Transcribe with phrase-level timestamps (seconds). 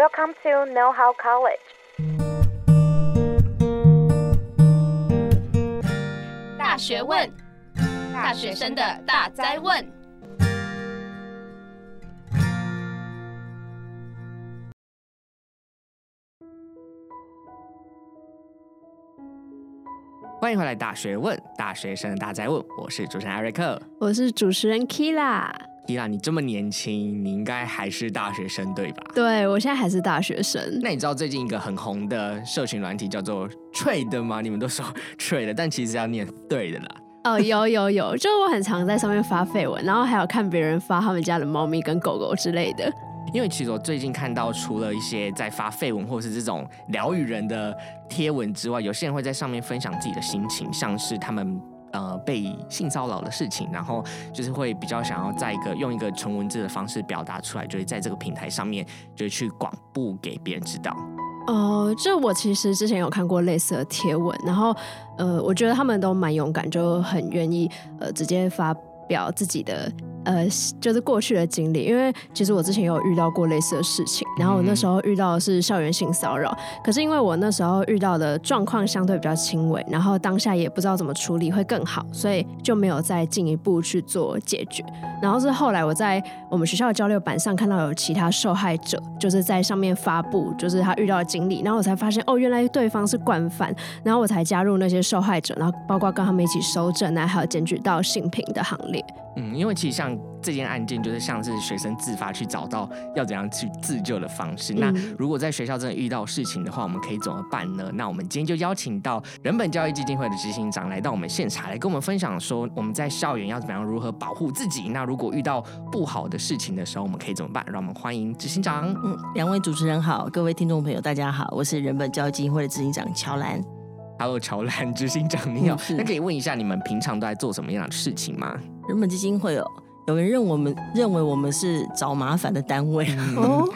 [0.00, 1.60] Welcome to Know How College。
[6.56, 7.30] 大学问，
[8.10, 9.86] 大学生的大哉问。
[20.40, 22.64] 欢迎回来，大学问，大学生的大哉问。
[22.78, 25.69] 我是主持人艾瑞克，我是主持人 Kila。
[25.86, 29.02] 伊拉，你这么年轻，你应该还是大学生对吧？
[29.14, 30.62] 对，我现在还是大学生。
[30.82, 34.40] 那你知道最近一个很红的社群软体叫做 Threads 吗？
[34.40, 34.84] 你们都说
[35.18, 36.88] Threads，但其实要念对的啦。
[37.24, 42.90] 哦，有有有，就我很常在上面发废文，然后还有看别人发他们家的猫咪跟狗狗之类的。
[43.34, 47.76] 因为其实我最近看到，除了一些在发废文或是这种疗愈人的
[48.08, 51.60] 贴文之外，有些人会在上面分享自己的心情，像是他们。
[51.92, 60.96] 呃，被性骚扰的事情，然后就是会比较想要在一个用一个纯文字的方式表达出来，就是在这个平台上面，就是去广布给别人知道。
[61.46, 64.74] 哦、呃，就我其实之前有看过类似的贴文，然后
[65.18, 67.68] 呃，我觉得他们都蛮勇敢，就很愿意
[67.98, 68.72] 呃直接发
[69.08, 69.90] 表自己的。
[70.24, 70.46] 呃，
[70.80, 84.84] 就是过去的经历，因为其实我之前有遇到过类似的事情，然后我那时候遇到的是校园性骚扰，可是因为我那时候遇到的状况相对比较轻微，然后当下也不知道怎么处理会更好，所以就没有再进一步去做解决。
[85.22, 99.04] 然后是后来我在我们学校的交流板上看到有其他受害者，就是在上面发布，就是他遇到的经历，然后我才发现哦，原来对方是惯犯，然后我才加入那些受害者，然后包括跟他们一起收证，然后还有检举到性平的行列。
[99.40, 104.72] 嗯，因为其实像这件案件，就是像是学生自发去找到要怎样去自救的方式。
[104.74, 107.90] 嗯、那如果在学校真的遇到事情的话，我们可以怎么办呢？
[107.94, 114.88] 那我们今天就邀请到人本教育基金会的执行长来到我们现场，来跟我们分享说我们在校园要怎么样如何保护自己。
[114.88, 117.64] 那如果遇到不好的事情的时候，我们可以怎么办？
[117.66, 118.94] 让我们欢迎执行长。
[119.04, 123.79] 嗯，两位主持人好，各位听众朋友大家好，我是人本教育基金会的执行长乔兰。
[124.20, 125.76] Hello，乔兰执行长你好。
[125.88, 128.54] 嗯、那可以问一下你们平常都在做什么样的事情吗？
[128.86, 129.66] 人本基金会有。
[130.06, 133.06] 有人认我们认为我们是找麻烦的单位
[133.36, 133.66] 哦，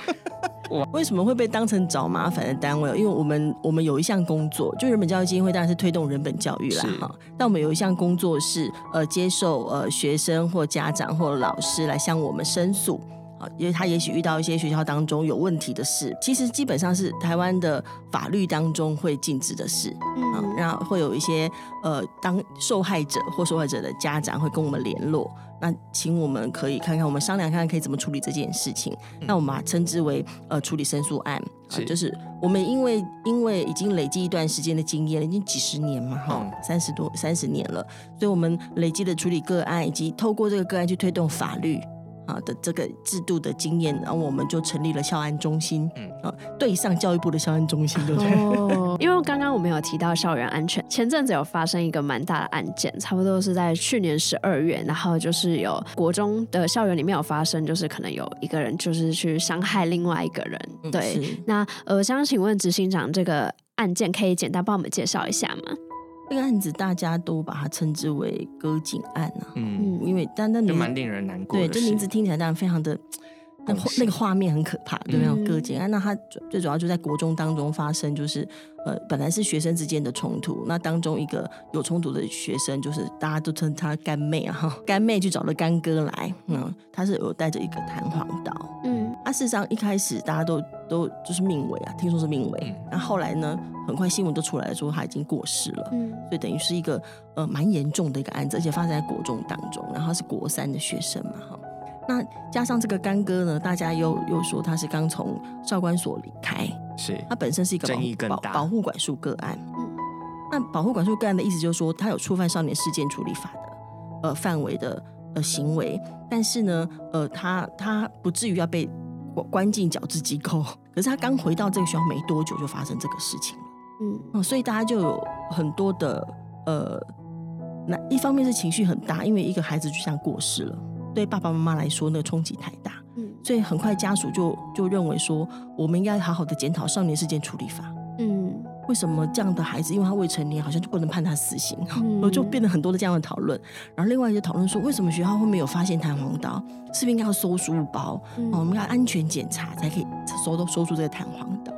[0.93, 2.91] 为什么会被当成找麻烦的单位？
[2.91, 7.15] 因为我们我们有一项工作，就人本教育基金会当然是推动人本教育啦哈。
[7.39, 13.01] 但我们有一项工作是呃接受呃学生或家长或老师来向我们申诉
[13.45, 19.91] 啊，因为他也许遇到一些学校当中有问题的事，其实基本上是台湾的法律当中会禁止的事
[20.35, 21.51] 啊，然后会有一些
[21.83, 25.31] 呃当受害者或受害者的家长会跟我们联络。
[25.61, 28.93] 那请我们可以看看，我们商量看看可以怎么处理这件事情。
[29.21, 37.81] 嗯、那我们把它称之为呃处理申诉案啊，就是我们因为因为已经累积一段时间的经验了，已经几十年嘛，哈、嗯，三十多三十年了，
[38.19, 41.81] 所以我们累积的处理个案，以及透过这个个案去推动法律。
[42.27, 48.33] 啊的这个制度的经验，然后我们就成立了校安中心，嗯啊，对上教育部的校安中心，对不对？
[48.35, 61.17] 哦， 因为刚刚我们有提到校园安全，前阵子有发生一个蛮大的案件，差不多是在去年十二月，然后就是有国中的校园里面有发生，就是可能有一个人就是去伤害另外一个人，对。
[61.17, 65.75] 嗯、那呃，想请问执行长，这个案件可以简单帮我们介绍一下吗？
[66.29, 71.59] 这个案子大家都把它称之为“割颈案”啊，嗯，因为但那名蛮令人难过。
[71.59, 72.99] 对，这名字听起来当然非常的，
[73.67, 75.37] 那那个画面很可怕，对没有？
[75.45, 76.15] 割颈案，那它
[76.51, 78.47] 最主要就在国中当中发生，就是
[78.87, 88.53] 呃，本来是学生之间的冲突，那当中一个有冲突的学生，就是大家都称他干妹啊，哈，干妹去找了干哥来，嗯，他是有带着一个弹簧刀，
[88.85, 93.59] 嗯，啊，事实上一开始大家都都就是命危啊，听说是命危，那后来呢？
[93.87, 96.99] 很快新闻就出来了，说他已经过世了，嗯，所以等于是一个
[97.35, 101.59] 呃蛮严重的一个案子，而且发生在国中当中，然后他是国三的学生嘛，哈，
[102.09, 107.23] 那加上这个干哥呢，大家又又说他是刚从少管所离开，是。
[107.29, 109.97] 他本身是一个保保保护管束个案，嗯，
[110.51, 118.89] 那保护管束个案的意思就是说他有触犯少年事件处理法的呃范围的呃行为，但是呢，呃，他他不至于要被
[119.43, 120.65] 关进矫治机构，
[120.95, 123.65] 可是他刚回到这个学校没多久就发生这个事情了。
[124.35, 126.27] 嗯，所以大家就有很多的
[126.67, 127.01] 呃，
[127.87, 130.79] 那一方面是情绪很大，因为一个孩子就这样过世了，
[131.15, 135.49] 对爸爸妈妈来说那个冲击太大，嗯，所以很快家属就就认为说，
[135.79, 138.04] 我们应该好好的检讨少年事件处理法，嗯，
[138.89, 143.59] 为什么这样的孩子，因为他未成年，好像就不能判他死刑，嗯，我就变得很多的这样的讨论，
[143.95, 150.07] 然后另外一些讨论说，为什么学校会没有发现弹簧刀，是不是应该要搜书包，嗯，我们要安全检查才可以
[150.45, 151.73] 搜到搜出这个弹簧刀。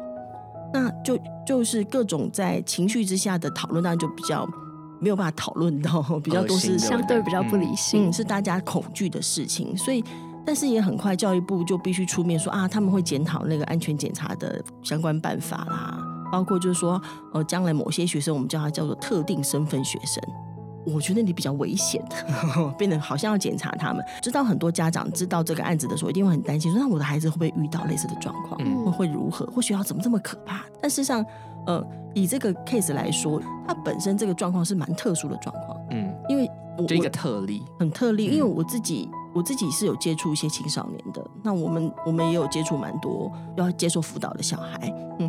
[0.72, 4.46] 那就就是各种在情绪之下的讨论，当然就比较
[5.00, 9.76] 没有办法讨论到， 比较多是相对比较不理性，嗯，是大家恐惧的事情。
[9.76, 10.04] 所以
[10.44, 15.98] 但是也很快教育部就必须出面说啊，他们会检讨那个安全检查的相关办法啦，
[16.30, 17.00] 包括就是说，
[17.32, 20.22] 呃，将来某些学生我们叫他叫做特定身份学生。
[20.86, 24.04] 我觉得你比较危险的， 变得好像要检查他们。
[24.22, 28.60] 知道很多家长知道这个案子的时候，一定会很担心，说那我的孩子会不会遇到类似的状况？
[28.64, 29.44] 嗯，会如何？
[29.46, 30.64] 或学校怎么这么可怕？
[30.80, 31.26] 但事实上，
[31.66, 31.84] 呃，
[32.14, 35.76] 以这个 case 来说，它本身这个状况是蛮特殊的状况。
[35.90, 45.28] 嗯，因为我这个特例很特例，因为我自己我自己是有接触一些青少年的，那我们我们也有接触蛮多要接受辅导的小孩，嗯，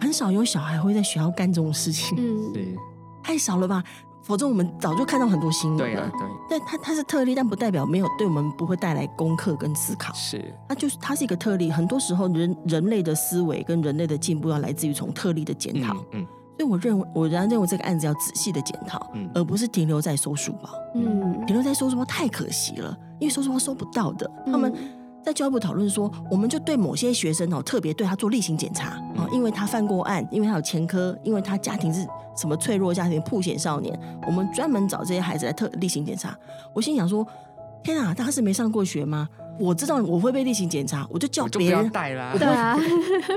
[0.00, 2.76] 很少有小孩会在学校干这种事情，嗯，对，
[3.22, 3.82] 太少了吧？
[4.22, 5.84] 否则我们早就看到很多新闻了。
[5.86, 6.28] 对啊，对。
[6.50, 10.12] 但它它是特例，但不代表没有对我们不会带来功课跟思考。
[10.12, 11.70] 是，它就是它是一个特例。
[11.70, 15.94] 很多时候人人类的思维跟人类的进步要来自于从特例的检讨。
[16.12, 16.20] 嗯。
[16.20, 16.26] 嗯，
[16.58, 20.68] 所以我认为，我仍然认为这个案子要仔细的检讨，嗯，而不是停留在收书包。
[20.94, 24.30] 嗯，停留在收书包太可惜了，因为收书包收不到的。
[24.44, 24.74] 嗯、他们。
[25.28, 32.00] 在教育部讨论说，我们就对某些学生哦，特别对他做例行检查啊，因为他犯过案，因为他有前科，因为他家庭是
[32.34, 33.94] 什么脆弱家庭、破险少年，
[34.26, 36.34] 我们专门找这些孩子来特例行检查。
[36.74, 37.26] 我心想说，
[37.84, 39.28] 天啊，他是没上过学吗？
[39.60, 42.32] 我知道我会被例行检查，我就叫别人带啦。
[42.38, 42.74] 对啊，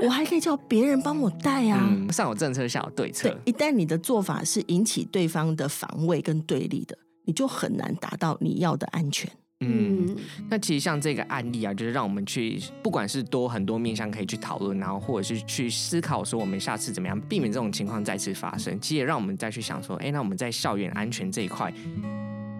[0.02, 1.78] 我还可以叫别人帮我带啊。
[1.90, 3.28] 嗯、上有政策，下有对策。
[3.28, 6.96] 对，一旦你的做法是引起对方的防卫跟对立的，
[7.26, 9.30] 你就很难达到你要的安全。
[9.62, 10.16] 嗯，
[10.50, 18.78] 那其实像这个案例啊，就是让我们去，不管是多很多面向可以去讨论，然后或者是去思考说，我们下次怎么样避免这种情况再次发生。
[18.80, 21.72] 其实也让我们再去想说，哎，那我们在校园安全这一块，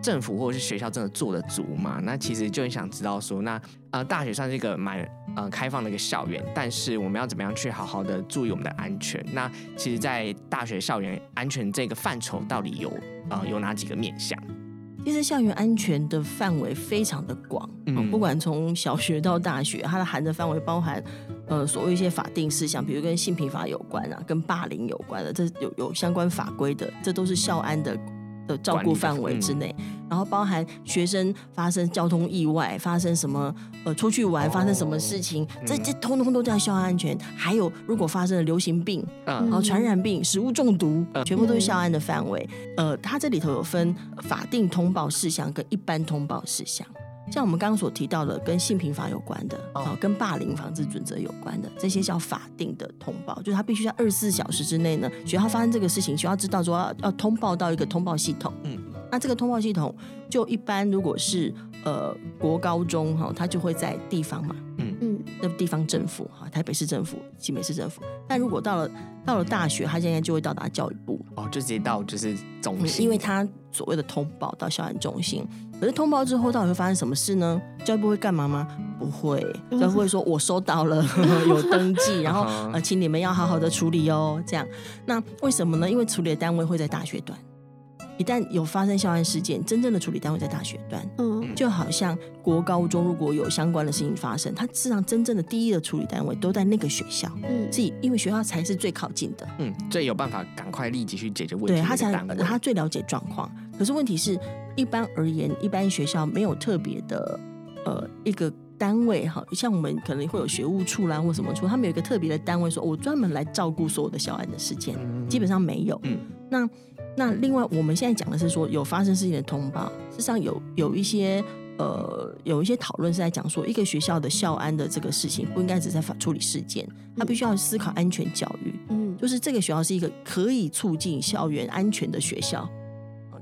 [0.03, 2.01] 政府或者是学校真的做得足吗？
[2.03, 3.61] 那其实就很想知道说，那
[3.91, 5.07] 呃，大学算是一个蛮
[5.37, 9.25] 呃开放的一个校园，但是我们要怎么样去好好的注意我们的安全？
[9.33, 12.93] 那其实，在大学校园安全这个范畴，到底有
[13.31, 14.37] 呃有哪几个面向？
[15.05, 21.03] 其实校园安全的范围非常的广，嗯，不管从小学到大学，它的含的范围包含，
[21.47, 27.99] 呃，所谓一些法定事项，比如跟性平法有关啊，跟霸凌有关的，这有有相关法规的，这都是校安的。
[28.47, 33.55] 的照顾范围之内，嗯、然后包含学生发生交通意外，发生什么
[33.85, 37.19] 呃出去玩发生什么事情，哦、这这通通都叫校安安全。
[37.37, 42.49] 还有如果发生了流行病，嗯，然后传染病、食物中毒，嗯、全部都是校安的范围。
[42.77, 46.87] 呃，它这里头有分法定通报事项跟一般通报事项。
[47.33, 58.53] 像我们刚刚所提到的，跟性平法有关的，啊，跟霸凌防治准则有关的，这些叫法定的通报，就是他必须在二十四小时之内呢，学校发生这个事情，学校知道说要要通报到一个通报系统。
[58.65, 58.79] 嗯，
[59.11, 59.97] 那这个通报系统
[60.29, 64.55] 就一般如果是呃国高中哈，它就会在地方嘛，
[65.03, 68.01] 嗯嗯，那地方政府哈，台北市政府、新北市政府。
[68.29, 68.91] 但如果到了
[69.25, 75.47] 到了大学，他现在就会到达教育部，哦，就直接到就是中心，因为他所谓的通报到校园中心。
[75.81, 77.61] 可是通报之后，到底会发生什么事呢？
[77.85, 78.69] 教育部会干嘛吗？
[79.01, 79.41] 不会，
[79.73, 81.05] 教育部会说：“我收到了，
[81.49, 84.65] 有登记， 然后呃，请你们要好好的处理哦。”这样，
[85.05, 85.91] 那为什么呢？
[85.91, 87.37] 因为处理的单位会在大学端。
[88.23, 91.05] 一旦有发生校安事件，真正的处理单位在大学端。
[91.19, 97.29] 嗯，就好像国高中如果有相关的事情发生，它事实上真正的第一的处理单位都在那个学校。
[97.43, 101.73] 嗯，所以因为学校才是最靠近的，嗯，最有办法赶快立即去解决问题。
[101.73, 103.51] 对，他才他最了解状况。
[103.77, 104.39] 可是问题是，
[104.77, 107.41] 一般而言，一般学校没有特别的
[107.85, 116.01] 呃一个单位哈，像我们可能会有学务处啦或什么处，他们有一个特别的单位说，我专门来照顾所有的校安的事件，嗯、基本上没有。
[116.05, 116.19] 嗯，
[116.49, 116.69] 那
[117.17, 121.45] 那另外我们现在讲的是说，有发生事情的通报，事实上有有一些
[121.79, 132.69] 呃有一些讨论是在讲说，一个学校的校安的这个事情不应该只在处理事件，他必须要思考安全教育，嗯，就是这个学校是一个可以促进校园安全的学校。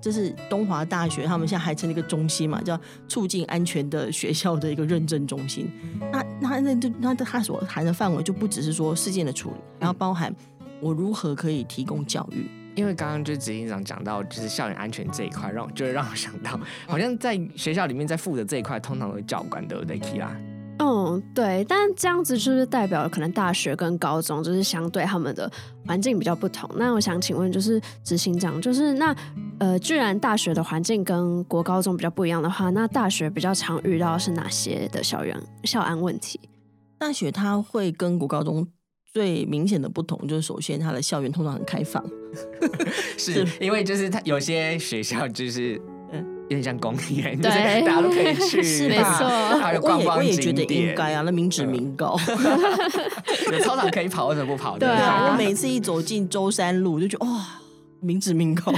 [0.03, 5.71] 这是东华大学，他们现在还成立一个中心嘛，叫促进安全的学校的一个认证中心。
[6.11, 10.35] 那那那就那它所含的范围就不只是说事件的处理，然后包含
[10.81, 12.49] 我如何可以提供教育。
[12.75, 20.31] 因为刚刚就执行长讲到，就是校园安全这一块，让我就是让我想到，好像在学校里面在负责这一块，通常都是教官，对不对，Kira？
[20.83, 25.51] 嗯，对，但这样子就是代表可能大学跟高中就是相对他们的
[25.87, 26.71] 环境比较不同。
[26.75, 29.15] 那我想请问，就是执行长，就是那
[29.59, 36.41] 呃，居然大学的环境跟国高中比较不一样的话，那大学比较常遇到是哪些的校园校安问题？
[36.99, 38.67] 大学它会跟国高中
[39.13, 42.05] 最明显的不同，就是首先它的校园通常很开放，
[43.19, 45.81] 是因为就是它有些学校就是。
[46.51, 49.61] 有点像公园，对，就是大家都可以去，是没错。
[49.61, 52.19] 还有观光景点，我也觉得应该啊，那民脂民膏。
[53.53, 54.77] 有操场可以跑，为什么不跑？
[54.77, 57.61] 对啊，我每次一走进舟山路，就觉得哇，
[58.01, 58.75] 民脂民膏，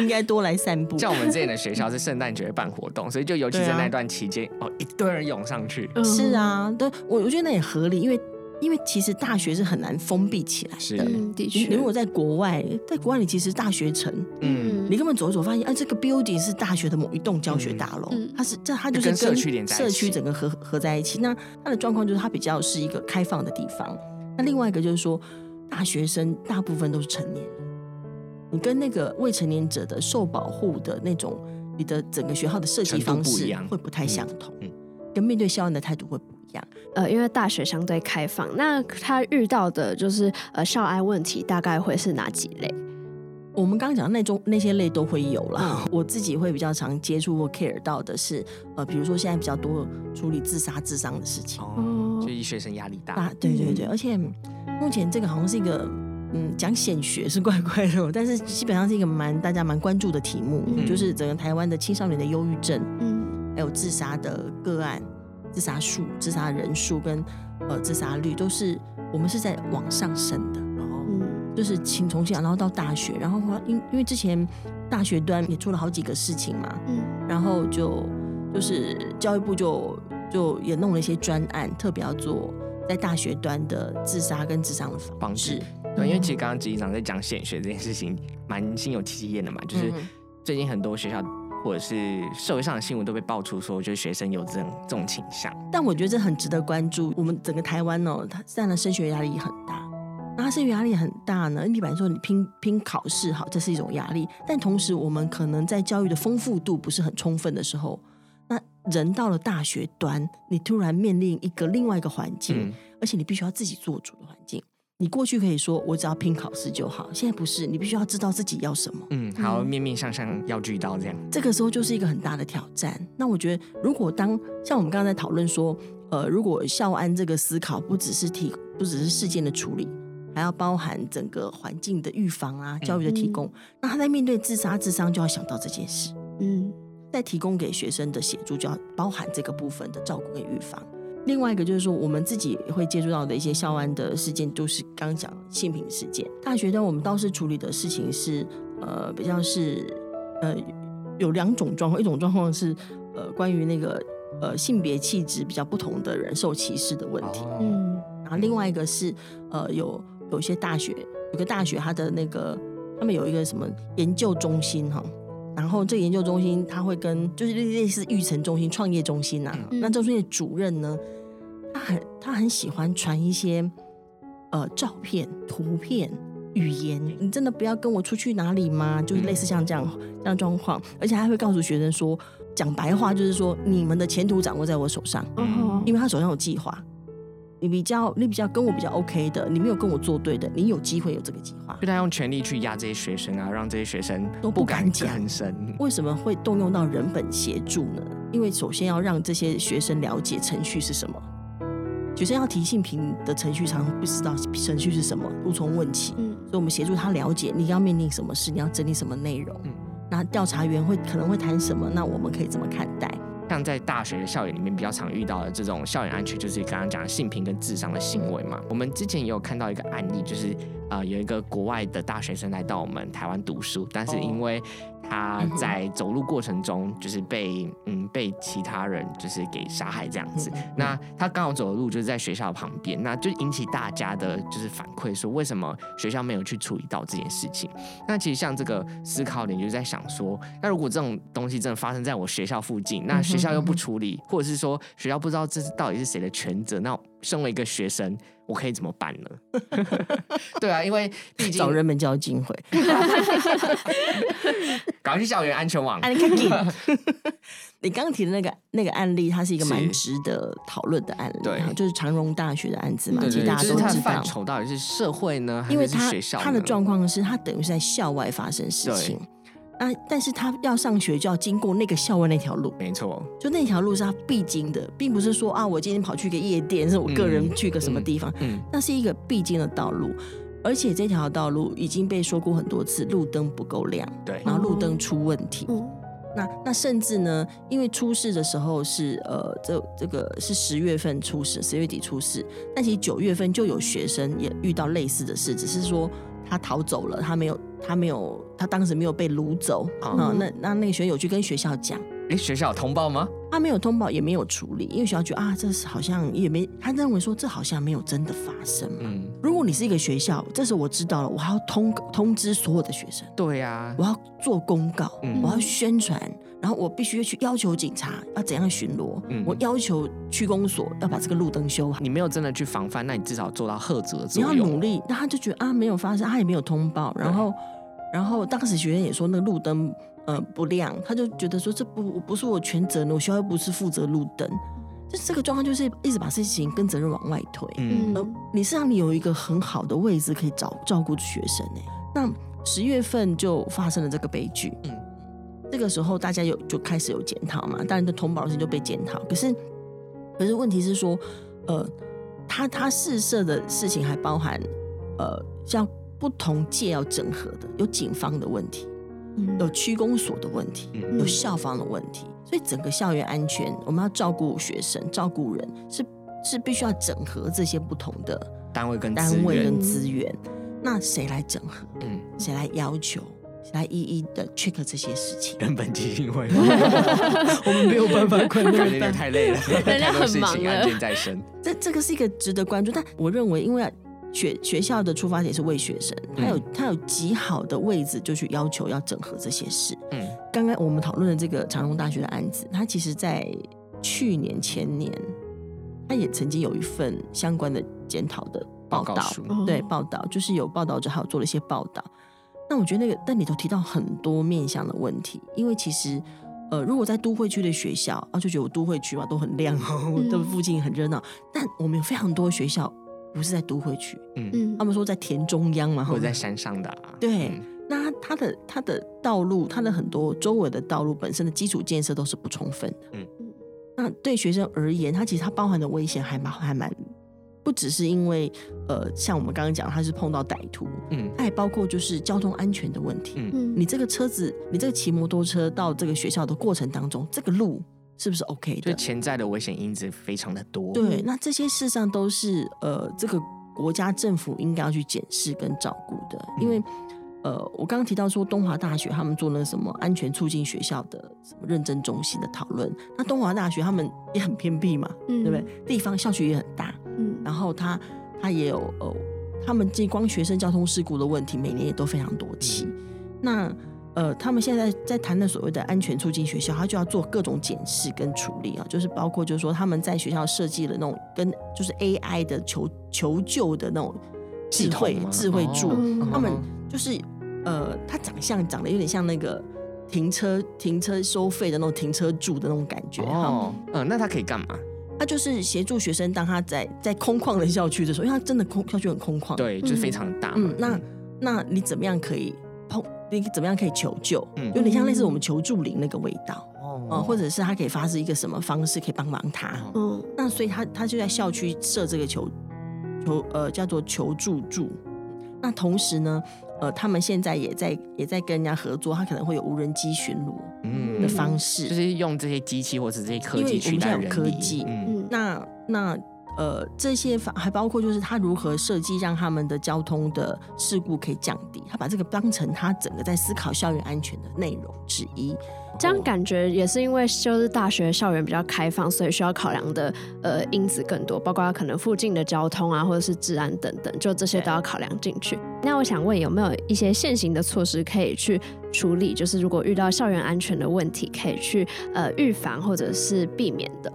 [0.00, 0.98] 应该多来散步。
[0.98, 5.88] 像我们之前的学校是圣诞节办活动，所以就尤其在那段期间，啊、哦，一堆人涌上去。
[6.02, 8.20] 是啊，对，我我觉得那也合理，因为。
[8.60, 10.96] 因为其实大学是很难封闭起来的，是。
[11.34, 11.68] 的确。
[11.68, 21.20] 你如果在国外，在国外你其实大学城，嗯，你根本走一走，发现啊，这个 building 是大学的某一栋教学大楼，嗯、它是这它就是跟社区连在社区整个合合在一起。
[21.20, 23.96] 那它的状况就是它比较是一个开放的地方。
[24.38, 25.20] 那另外一个就是说，
[25.68, 27.54] 大学生大部分都是成年人，
[28.52, 31.38] 你跟那个未成年者的受保护的那种，
[31.76, 34.70] 你的整个学校的设计方式会不太相同，嗯，
[35.14, 36.35] 跟面对校园的态度会不。
[36.94, 42.74] 呃，因为大学相对开放，那他遇到的就是呃校安问题，大概会是哪几类？
[43.52, 45.78] 我们刚刚讲的那种那些类都会有啦。
[45.80, 48.44] 嗯、我自己会比较常接触或 care 到的是，
[48.74, 54.14] 呃，比如说现在比较多处理自杀自伤的事情，哦，就学生压力大，大，对对对，而且
[54.78, 55.88] 目前这个好像是一个，
[56.34, 65.00] 嗯，讲显学是怪怪的，但是基本上是一个蛮大家蛮关注的题目，嗯、就是整个台湾的青少年的忧郁症，嗯，还有自杀的个案。
[65.56, 67.24] 自杀数、自杀人数跟
[67.66, 68.78] 呃自杀率都是
[69.10, 71.02] 我们是在往上升的，然后
[71.54, 74.46] 就是请从小然后到大学，然后因因为之前
[74.90, 78.06] 大学端也出了好几个事情嘛，嗯，然后就
[78.52, 79.98] 就是教育部就
[80.30, 82.52] 就也弄了一些专案，特别要做
[82.86, 85.58] 在大学端的自杀跟自伤的防治。
[85.96, 88.14] 对，因为其实刚刚执行长在讲显学这件事情，
[88.46, 89.90] 蛮心有戚戚焉的嘛，就是
[90.44, 91.24] 最近很多学校。
[91.66, 95.52] 或者是社会上的新闻都被爆出说，就是学生有这种这种倾向。
[95.72, 97.12] 但我觉得这很值得关注。
[97.16, 99.84] 我们整个台湾哦，它现在的升学压力很大。
[100.36, 101.66] 那它升学压力很大呢？
[101.66, 104.28] 你比方说你拼拼考试，好，这是一种压力。
[104.46, 107.98] 但同时，我们可能在教育的丰富度不是很充分的时候，
[108.46, 108.56] 那
[108.92, 114.62] 人到了大学端，你突然面临一个另外一个环境，嗯、而且你必须要自己做主的环境。
[114.98, 119.06] 你过去可以说我只要拼考试就好，现在不是，你必须要知道自己要什么。
[119.10, 121.14] 嗯，好，面面相向要俱到这样。
[121.30, 122.98] 这个时候就是一个很大的挑战。
[123.14, 125.76] 那我觉得，如果当像我们刚刚在讨论说，
[126.10, 129.86] 呃，如果校安这个思考不只是提，不只是事件的处理，
[130.34, 136.14] 还要包含整个环境的预防啊，教育的提供，嗯、那他在面对自杀自伤就要想到这件事。
[136.40, 136.72] 嗯，
[137.12, 140.82] 在提供给学生的协助就要包含这个部分的照顾跟预防。
[141.26, 146.26] 另外一个就是说，我们自己会接触到的一些校安的事件，就是刚讲性平事件。
[146.42, 148.46] 大学端我们倒是处理的事情是，
[148.80, 149.86] 呃，比较是，
[150.40, 150.56] 呃，
[151.18, 152.74] 有两种状况，一种状况是，
[153.14, 154.00] 呃，关于那个
[154.40, 157.44] 呃性别气质比较不同的人受歧视的问题。
[157.60, 159.12] 嗯，然后另外一个是，
[159.50, 160.94] 呃，有有些大学，
[161.32, 162.56] 有个大学它的那个
[163.00, 165.04] 他们有一个什么研究中心哈。
[165.56, 169.68] 然后这个研究中心，他会跟就是类似育成中心、创业中心呐、啊。
[169.70, 170.98] 嗯、那中心的主任呢，
[171.76, 173.70] 他很他很喜欢传一些
[174.50, 176.10] 呃照片、图片、
[176.54, 177.04] 语言。
[177.20, 179.02] 你真的不要跟我出去哪里吗？
[179.02, 179.86] 就是类似像这样
[180.20, 182.18] 这样状况，而且还会告诉学生说，
[182.54, 186.82] 讲白话就是说，你们的前途掌握在我手上，嗯、因为他手上有计划。
[187.58, 191.76] 你比较，你比较跟我比较 OK 的，你没有跟我作对的，你有机会有这个计划。
[191.80, 195.08] 就他用权力去压这些学生啊，让这些学生都不敢讲。
[195.78, 198.02] 为什么会动用到人本协助呢？
[198.32, 201.20] 因为首先要让这些学生了解程序是什么。
[202.16, 206.14] 学生要提性平的程序，常常不知道程序是什么，无从问起。
[206.16, 209.54] 嗯，所以我们协助他了解你要面临什么事，你要整理什么内容。
[209.64, 209.72] 嗯，
[210.10, 211.90] 那调查员会可能会谈什么？
[211.94, 213.10] 那我们可以怎么看待？
[213.50, 218.60] 像在大学的校园里面比较常遇到的这种校园安全，就是刚刚讲的性平跟智商的行为嘛。
[218.68, 220.56] 我们之前也有看到一个案例，就是
[220.90, 224.60] 呃有一个国外的大学生来到我们台湾读书，但是因为
[225.08, 230.50] 他在走路过程中，就是被嗯被其他人就是给杀害这样子。
[230.76, 237.70] 那他刚好走的路就是在学校旁边，那就引起大家的就是反馈，说为什么学校没有去处理到这件事情？
[238.08, 248.16] 那其实像这个思考点，就是在想说，那如果这种东西真的发生在我学校附近，那学校又不处理，或者是说学校不知道这是到底是谁的全责，那身为一个学生。
[248.46, 249.30] 我可以怎么办呢？
[250.62, 252.54] 对啊，因为毕竟找人们交经费，
[255.02, 256.00] 赶快去校园安全网。
[257.80, 264.00] 你刚刚提的那个那个案例，它是一个蛮值得讨论的案例，对，就是长荣大学的案子嘛，其实大家都知道。
[264.00, 266.38] 范畴到底是社会呢，因为还是学校？
[266.38, 269.18] 他的状况是，他等于是在校外发生事情。
[269.78, 269.92] 啊！
[270.08, 280.10] 但是他要上学就要经过那个校外那条路，没错，就那条路是他必经的，并不是说啊，我今天跑去个夜店，是我个人去个什么地方，嗯，嗯，那是一个必经的道路，
[280.64, 285.86] 而且这条道路已经被说过很多次，路灯不够亮，对，然后路灯出问题，嗯，
[286.34, 296.10] 那那甚至呢，因为出事的时候是呃，这这个是十月份出事，十月底出事，但其实九月份就有学生也遇到类似的事，只是说。
[296.48, 300.34] 他逃走了，他没有，他没有，他当时没有被掳走啊。
[300.38, 303.28] 那那那个学生有去跟学校讲，哎，学校有通报吗？
[303.50, 308.98] 他没有通报，也没有处理，因为学校觉得啊，这是好像也没，他认为说这好像没有真的发生嘛。
[309.02, 316.20] 嗯，如果你是一个学校，这时候我知道了，我还要通通知所有的学生，对呀、啊我，要做公告，嗯我要宣传，
[316.60, 322.00] 然后我必须去要求警察要怎样巡逻，嗯我要求区公所要把这个路灯修好。
[322.00, 324.42] 你没有真的去防范，那你至少做到赫责你。
[324.42, 327.54] 要努力，那他就觉得啊没有发生，他也没有通报，然后
[328.12, 329.94] 然后当时学生也说那个路灯
[330.26, 334.48] 呃不亮，他就觉得说这不不是我全责任，我学校又不是负责路灯，
[335.08, 337.68] 就这个状况就是一直把事情跟责任往外推。
[337.78, 341.80] 嗯呃，你是让你有一个很好的位置可以照照顾学生呢。
[342.14, 342.30] 那
[342.64, 349.20] 十月份就发生了这个悲剧，嗯嗯，这个时候大家有就开始有检讨嘛，当然的通报的事情就被检讨。
[349.24, 349.54] 可是，
[350.38, 351.16] 可是问题是说，
[351.66, 351.88] 呃，
[352.48, 354.60] 他他试射的事情还包含，
[355.18, 355.86] 呃，像
[356.18, 358.95] 不同界要整合的，有警方的问题，嗯
[359.58, 366.04] 有区公所的问题，嗯有校方的问题，所以整个校园安全，我们要照顾学生、照顾人，是
[366.44, 368.40] 是必须要整合这些不同的
[368.72, 370.34] 单位跟资单位源跟资源。
[370.82, 371.86] 那谁来整合？
[372.02, 373.20] 嗯，谁来要求？
[373.64, 375.58] 谁来一一的 check 这些事情？
[375.58, 376.46] 人本基金会，
[377.66, 381.42] 我们没有办法管感觉有点太累了，很忙了案件在身。
[381.60, 383.92] 这这个是一个值得关注，但我认为，因为
[384.36, 389.96] 学学校的出发点是为学生，他有他有极好的位置，就去要求要整合这些事。
[390.10, 393.50] 嗯刚刚我们讨论的这个长隆大学的案子，它其实在
[394.02, 395.10] 去年前年，
[396.06, 402.04] 他也曾经有一份相关的检讨的报道，报告对报道就是有报道者还有做了一些报道。
[402.68, 406.22] 那我觉得那个但里头提到很多面向的问题，因为其实
[406.70, 411.22] 呃，如果在都会区的学校啊，就觉得我都会区嘛都很亮哦， 都附近很热闹，
[411.54, 412.92] 但我们有非常多学校
[413.36, 417.62] 不是在都会区，嗯，嗯他们说在田中央嘛，或者在山上的啊，对嗯。
[417.88, 422.96] 那它的它的道路，它的很多周围的道路本身的基础建设都是不充分的。
[423.12, 423.26] 嗯。
[423.40, 423.52] 嗯，
[423.94, 426.90] 那对学生而言，它其实它包含的危险还蛮还蛮，
[427.62, 428.50] 不只是因为
[428.88, 431.30] 呃，像我们刚刚讲，它是碰到歹徒，嗯。
[431.36, 433.34] 它也包括就是交通安全的问题。
[433.36, 433.74] 嗯嗯。
[433.76, 437.82] 你这个车子，你这个骑摩托车到这个学校的过程当中，这个路
[438.18, 438.96] 是不是 OK 就的？
[438.96, 440.92] 潜在的危险因子非常的多。
[440.92, 443.40] 对，那这些事上都是呃，这个
[443.74, 446.82] 国家政府应该要去检视跟照顾的，因为
[447.44, 455.84] 呃，我刚刚提到说东华大学他们做那个什么安全促进学校的什么认证中心的讨论，那东华大学他们也很偏僻嘛，嗯对不对？
[455.86, 458.00] 地方校区也很大，嗯然后他
[458.40, 459.14] 他也有呃，
[459.64, 462.88] 他们这光学生交通事故的问题，每年也都非常多起。
[463.40, 463.72] 那
[464.16, 474.14] 呃，他们现在在谈的所谓的安全促进学校，他就要做各种检视跟处理啊，就是包括就是说他们在学校设计了那种跟就是 AI 的求求救的那种
[474.70, 476.50] 智慧智慧柱，哦他们
[476.88, 477.20] 就是
[477.66, 479.62] 呃，他长相长得有点像那个
[480.08, 483.38] 停车停车收费的那种停车柱的那种感觉哈。
[483.48, 484.78] 哦，嗯，那他可以干嘛？
[485.18, 490.70] 他就是协助学生，当他在在空旷的校区的时候，因为他真的空校区很空旷，，对，就是非常大嘛。
[490.70, 491.00] 嗯，那
[491.38, 492.54] 那你怎么样可以
[492.88, 493.02] 碰？
[493.30, 494.46] 你怎么样可以求救？
[494.56, 494.72] 嗯。
[494.74, 497.06] 有点像类似我们求助铃那个味道，哦。
[497.10, 499.68] 呃，或者是他可以发示一个什么方式可以帮忙他。
[499.92, 499.92] 哦。
[499.94, 500.24] 嗯。
[500.36, 502.48] 那所以他他就在校区设这个求
[503.24, 504.90] 求呃叫做求助柱。
[505.60, 506.42] 那同时呢，
[506.80, 511.20] 呃，他们现在也在也在跟人家合作，他可能会有无人机巡逻嗯。
[511.22, 514.84] 的方式，就是用这些机器或者这些科技因为我取代人们现在有科技。
[514.86, 515.04] 嗯。
[515.08, 515.28] 嗯。
[515.30, 516.18] 那那
[516.56, 525.56] 呃，这些法还包括就是他如何设计让他们的交通的事故可以降低，他把这个当成他整个在思考校园安全的内容之一。
[525.98, 535.58] 这样感觉也是因为就是大学校园比较开放，所以需要考量的呃因子更多，包括可能附近的交通啊，或者是治安等等，就这些都要考量进去。
[535.82, 538.60] 那我想问，有没有一些现行的措施可以去
[538.92, 539.32] 处理？
[539.32, 544.12] 就是如果遇到校园安全的问题，可以去呃预防或者是避免的。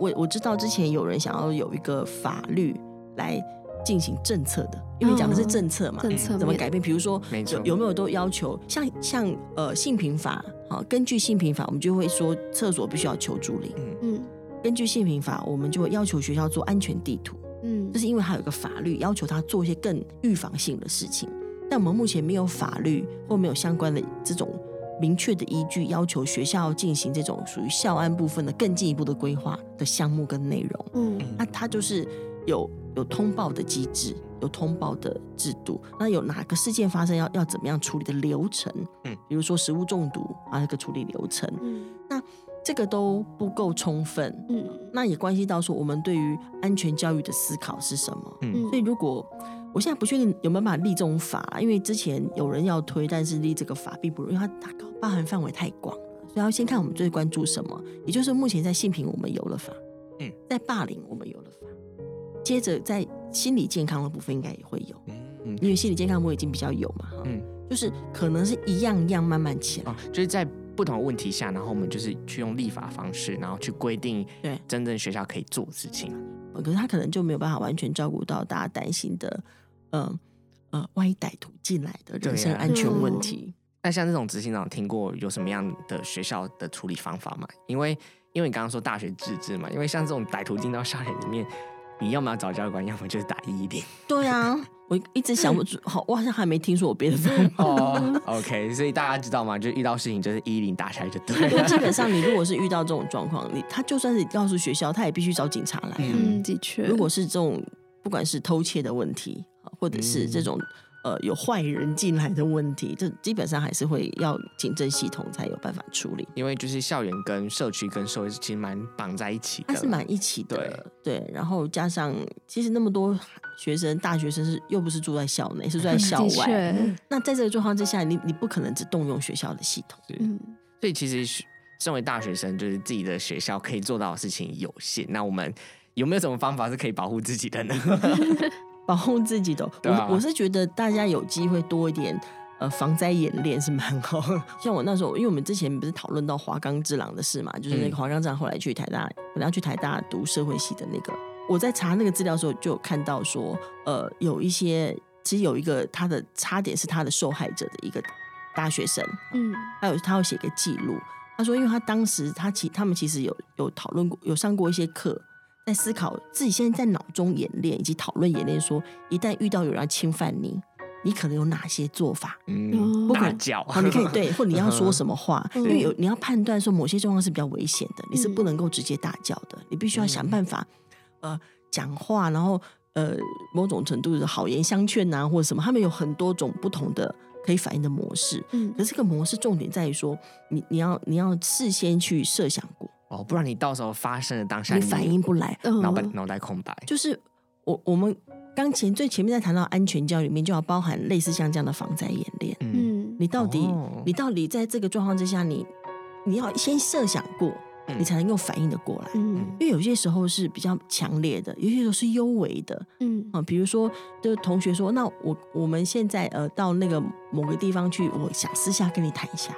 [0.00, 2.74] 我我知道之前有人想要有一个法律
[3.16, 3.40] 来
[3.84, 6.82] 进行政策的，因为讲的是政策嘛，政策怎么改变？
[6.82, 13.70] 比如说没错有有没有都要求，像像呃性平法啊，根据性平法，我们就会说厕所必须要求助铃。
[14.02, 14.20] 嗯
[14.62, 17.36] 根据性平法，我们就会要求学校做安全地图。
[17.62, 21.28] 嗯就是因为它有一个法律要求他做一些更预防性的事情，
[21.68, 24.48] 但我们目前没有法律或没有相关的这种
[25.00, 30.86] 明确的依据，要求学校进行这种属于校安部分的更进一步的规划的项目跟内容。
[30.94, 32.06] 嗯那它就是
[32.46, 38.72] 有有通报的机制，有通报的制度，那有哪个事件发生要要怎么样处理的流程？
[39.04, 41.50] 嗯，比如说食物中毒啊，那个处理流程。
[41.62, 41.86] 嗯
[42.64, 44.34] 这个都不够充分。
[44.48, 48.38] 嗯，那也关系到说我们对于安全教育的思考是什么。
[48.42, 49.24] 嗯，所以如果
[49.72, 56.02] 我现在不确定有没有办法立这种法，因为之前有人要推，但是立这个法并不容易，因为它大包含范围太广了。
[56.28, 59.72] 所以要先看我们最关注什么，也就是目前在性平我们有了法，
[60.20, 61.66] 嗯，在霸凌我们有了法，
[62.44, 64.96] 接着在心理健康的部分应该也会有，
[65.44, 70.46] 嗯，因为心理健康我已经比较有嘛，嗯，就是可能是一样一样慢慢起来，哦，就是在
[70.80, 76.10] 不同的问题下，然后我们就是去用立法方式，然后去规定对真正学校可以做的事情，
[76.54, 79.42] 可是他可能就没有办法完全照顾到大家担心的。
[79.90, 80.18] 嗯
[80.70, 87.46] 呃，万一歹徒进来的人身安全问题，那、啊嗯、像这种执行长听过有什么样的学校的处理方法吗？
[87.66, 87.90] 因为
[88.32, 91.46] 因为你刚刚说大学自治嘛，因为像这种歹徒进到校园里面，
[92.00, 93.82] 你要么要找教官，要么就是打一一零。
[94.08, 94.56] 对啊，
[94.90, 97.64] 我一直想不出，好，我好像还没听说我别的方法。
[97.64, 99.56] 哦、oh,，OK，所以大家知道吗？
[99.56, 101.64] 就遇到事情就是一一零打起来就对了。
[101.66, 105.94] 基本上，你如果是遇到这种状况，你他就算是告诉学校，他也必须找警察来。
[105.98, 107.62] 嗯，的确，如果是这种
[108.02, 109.44] 不管是偷窃的问题。
[109.78, 110.58] 或者是这种
[111.02, 116.26] 呃有坏人进来的问题，这基本上还是会要警政系统才有办法处理。
[116.34, 120.56] 因为就是校园跟社区跟社会其实蛮绑在一起的，它是蛮一起的。
[121.02, 122.14] 对，对，然后加上
[122.46, 123.18] 其实那么多
[123.58, 126.74] 学生，大学生是又不是住在校内，是住在校外。
[127.08, 129.98] 那在这个状况之下，你你不可能只动用学校的系统。
[130.18, 130.38] 嗯，
[130.80, 131.44] 所以其实
[131.78, 135.06] 身为大学生，就是自己的学校可以做到的事情有限。
[135.08, 135.52] 那我们
[135.94, 137.74] 有没有什么方法是可以保护自己的呢？
[138.90, 142.20] 保护自己的，啊、我我是觉得大家有机会多一点，
[142.58, 144.20] 呃，防灾演练是蛮好。
[144.60, 151.12] 像我那时候，因为我们之前不是讨论到华冈之狼的事嘛，就是那个华冈之狼后来去台大，本来要去台大读社会系的那个，
[151.48, 158.02] 我在查那个资料的时候就有看到说，呃，有一些其实有一个他的差点是他的受害者的一个
[158.56, 160.96] 大学生，嗯，还有他要写个记录，
[161.36, 165.22] 他说，因为他当时他其他们其实有有讨论过，有上过一些课。
[165.66, 170.60] 在思考自己现在在脑中演练以及讨论演练，说一旦遇到有人要侵犯你，
[171.04, 172.38] 你可能有哪些做法？
[172.46, 180.66] 嗯，不管叫，好，你可以 对，或你要说什么话，因为有你要判断说某些状况是比较危险的，你是不能够直接大叫的，你必须要想办法，
[181.20, 181.38] 呃，
[181.70, 182.60] 讲话，然后
[182.94, 183.16] 呃，
[183.54, 188.42] 某种程度的好言相劝啊，或者什么，他们有很多种不同的可以反应的模式。
[188.50, 190.18] 嗯，可是这个模式重点在于说，
[190.50, 192.90] 你你要你要事先去设想过。
[193.10, 196.72] 哦，不然你到时候发生的当下，你反应不来，脑袋脑袋空白。
[196.86, 197.18] 就是
[197.64, 198.16] 我我们
[198.54, 202.56] 刚前最前面在谈到安全教育里面，就要包含类似像这样的防灾演练。
[202.60, 205.66] 嗯，你到底、哦、你到底在这个状况之下，你
[206.24, 207.52] 你要先设想过，
[207.98, 209.10] 你才能够反应的过来。
[209.14, 212.80] 嗯，因为有些时候是比较强烈的，有些时候是幽微的。
[213.00, 213.90] 嗯啊，比如说，
[214.22, 219.52] 就是同学说，那我我们现在呃到那个某个地方去，我想私下跟你谈一下。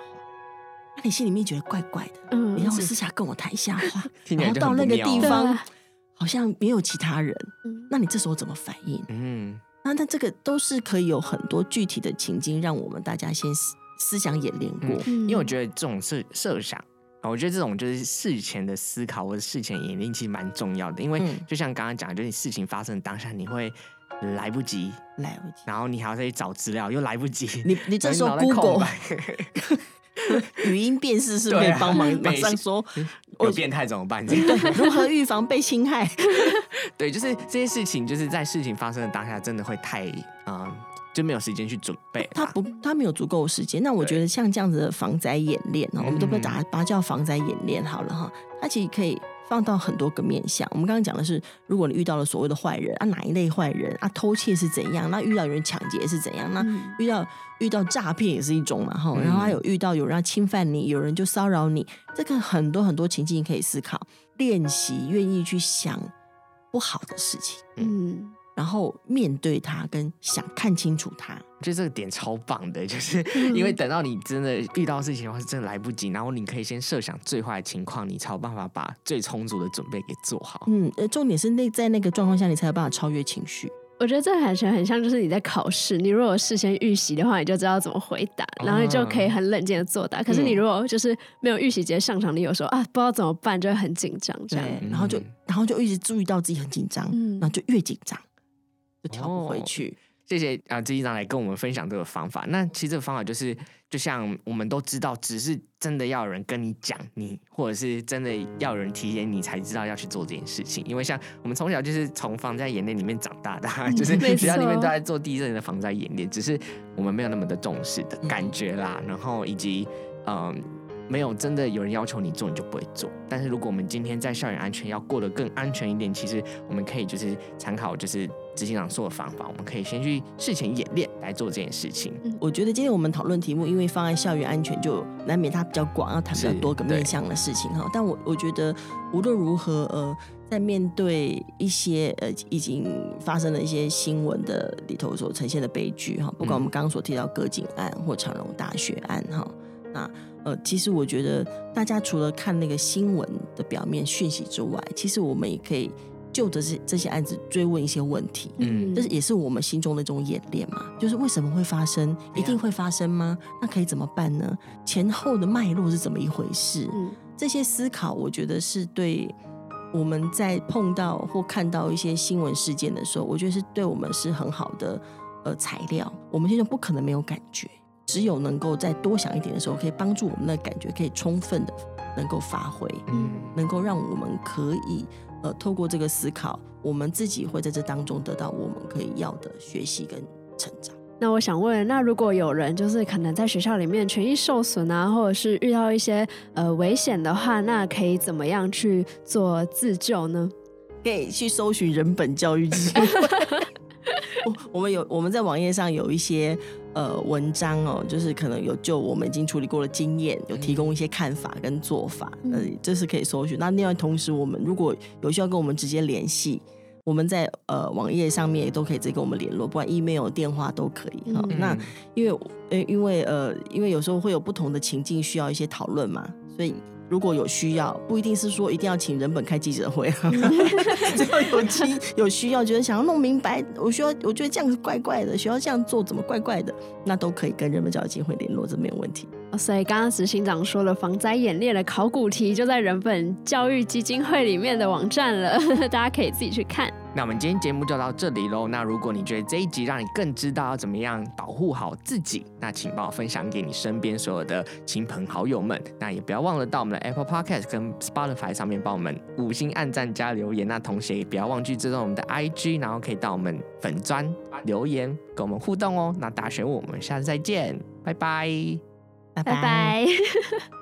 [1.04, 5.58] 你心里面觉得怪怪的，嗯，你让我私下跟我谈一下话， 然后到那个地方
[6.14, 7.36] 好像没有其他人，
[7.90, 9.02] 那你这时候怎么反应？
[9.08, 14.90] 嗯，那那这个都是可以有很多具体的情境，让我们大家先思思想演练过。
[15.06, 16.82] 因为我觉得这种设设想，
[17.22, 23.72] 我觉得这种就是事前的思考或者事前演练其实蛮重要的，因为就像刚刚讲的，就是事情发生的当下你会
[24.36, 28.86] 来不及，来不及，然后你还要再去找资料，又来不及，你你这时候 Google。
[30.64, 32.10] 语音辨识是可以帮忙？
[32.22, 32.84] 马上说，
[33.40, 34.24] 有变态怎么办？
[34.26, 34.38] 对，
[34.74, 36.08] 如何预防被侵害？
[36.96, 40.06] 对，就是这些事情，就是在事情发生的当下，真的会太
[40.44, 40.76] 啊、嗯，
[41.14, 42.28] 就没有时间去准备。
[42.34, 43.82] 他不，他没有足够的时间。
[43.82, 48.30] 那我觉得像这样子的防灾演练，我们都不打把它叫防灾演练好了哈。
[48.60, 49.20] 它其实可以。
[49.52, 54.08] 放到很多个面向，我们刚刚讲的是，如果你遇到了所谓的坏人啊，哪一类坏人啊？
[54.14, 55.10] 偷窃是怎样？
[55.10, 56.50] 那遇到有人抢劫是怎样？
[56.54, 56.64] 那
[56.98, 57.26] 遇到
[57.60, 59.14] 遇到诈骗也是一种嘛，哈。
[59.22, 64.00] 然后还有遇到有人要侵犯你，有人就骚扰你，这个很多很多情境可以思考，
[64.38, 66.00] 练习愿意去想
[66.70, 68.32] 不好的事情，嗯。
[68.54, 76.08] 然后面对他，跟想看清楚他，我觉得这个点超棒的， 就是因为等到你真的遇到事情的话，是真的来不及。
[76.08, 80.66] 然后你可以先设想最坏的情况，你才有办法把最充足的准备给做好。
[80.68, 83.70] 嗯，呃，重点是那在那个状况下，你才有办法超越情绪。
[84.00, 90.20] 我觉得这完全很像，就是你在考试，你如果事先预习的话，你就知道怎么回答，然后你就可以很冷静的作答。
[90.20, 97.04] 可是你如果就是没有预习，直接上场，你有时候啊不知道怎么办，就会很紧张，这样，然后就然后就一直注意到自己很紧张，
[97.40, 98.18] 然后就越紧张。
[99.02, 99.88] 就调不回去。
[99.88, 99.94] 哦、
[100.26, 102.44] 谢谢啊，执行长来跟我们分享这个方法。
[102.48, 103.56] 那其实这个方法就是，
[103.90, 110.84] 就像我们都知道，只是真的要有人跟你讲，你或者是真的要有人提醒你，才知道要去做这件事情。
[110.86, 116.58] 因为像我们从小就是从防灾演练里面长大的， 就是学校里面都在做地震的防灾演练，只是
[116.96, 119.02] 我们没有那么的重视的感觉啦。
[119.06, 119.86] 然后以及
[120.26, 120.62] 嗯。
[121.08, 123.10] 没有真的有人要求你做，你就不会做。
[123.28, 132.12] 但是如果我们今天在校园安全要过得更安全一点，其实我们可以就是参考就是执行长说的方法，我们可以先去事前演练来做这件事情。
[132.40, 137.88] 我觉得今天我们讨论题目，因为放在校园安全，就难免它比较广，要谈比较多个面向的事情哈。
[137.92, 138.74] 但我我觉得
[139.12, 140.16] 无论如何，呃，
[140.50, 142.86] 在面对一些呃已经
[143.20, 149.46] 发生了一些新闻的里头所呈现的悲剧哈，不管我们刚刚所提到葛警案或长隆大学案哈，
[149.92, 150.10] 那。
[150.44, 155.88] 呃，其实我觉得大家除了看那个新闻的表面讯息之外，其实我们也可以
[156.32, 158.50] 就着这这些案子追问一些问题。
[158.58, 160.82] 嗯，这是也是我们心中的一种演练嘛。
[160.98, 162.16] 就是为什么会发生？
[162.34, 163.36] 一定会发生吗？
[163.60, 164.58] 那可以怎么办呢？
[164.84, 166.88] 前后的脉络是怎么一回事？
[166.92, 169.28] 嗯，这些思考，我觉得是对
[169.92, 175.00] 我们在碰到或看到一些新闻事件的时候，我觉得是对我们是很好的
[175.44, 176.10] 呃材料。
[176.30, 177.68] 我们现在不可能没有感觉。
[178.04, 181.72] 只有能够再多想一点的时候，可以帮助我们的感觉可以充分的
[182.16, 185.06] 能够发挥，嗯，能够让我们可以
[185.42, 190.18] 呃透过这个思考，我们自己会在这当中得到我们可以要的学习跟
[190.56, 190.94] 成长。
[191.20, 200.50] 那我想问，那如果有人就是可能在学校里面权益受损啊，或者是遇到一些呃危险的话，那可以怎么样去做自救呢？
[201.04, 203.66] 可以去搜寻人本教育基金会。
[204.46, 206.56] 我我们有我们在网页上有一些。
[206.94, 213.58] 呃，文章哦，就是可能有就我们已经处理过的经验，有提供一些看法跟做法，呃，这是可以搜寻。
[213.58, 216.60] 那另外同时，我们如果有需要跟我们直接联系，
[217.04, 221.40] 我们在呃网页上面也都可以直接跟我们联络，不管 email、电话都可以哈。
[221.48, 221.74] 嗯、那
[222.12, 226.74] 因为呃因为呃因为有时候会有不同的情境需要一些讨论嘛，所以。
[227.12, 230.10] 如果有需要，不一定是说一定要请人本开记者会，
[231.14, 239.28] 只要有机有需要，觉得想要弄明白，我需要，我觉得这样子怪怪的，需要这样做怎么怪怪的，那都可以跟人本教育基金会联络，这没有问题。
[239.58, 245.58] 所以刚刚执行长说了，防灾演练的考古题就在人本教育基金会里面的网站了，
[245.92, 246.90] 大家可以自己去看。
[247.14, 248.66] 那我们今天节目就到这里喽。
[248.68, 255.78] 那如果你觉得这一集让你更知道要怎么样保护好自己，那请帮我分享给你身边所有的亲朋好友们。
[255.98, 260.66] 那也不要忘了到我们的 Apple Podcast 跟 Spotify 上面帮我们五星按赞加留言。
[260.66, 264.26] 那同时也不要忘记追踪我们的 IG，然后可以到我们粉专
[264.64, 266.14] 留言跟我们互动哦。
[266.18, 268.48] 那大学问，我们下次再见，拜拜，
[269.34, 270.06] 拜拜。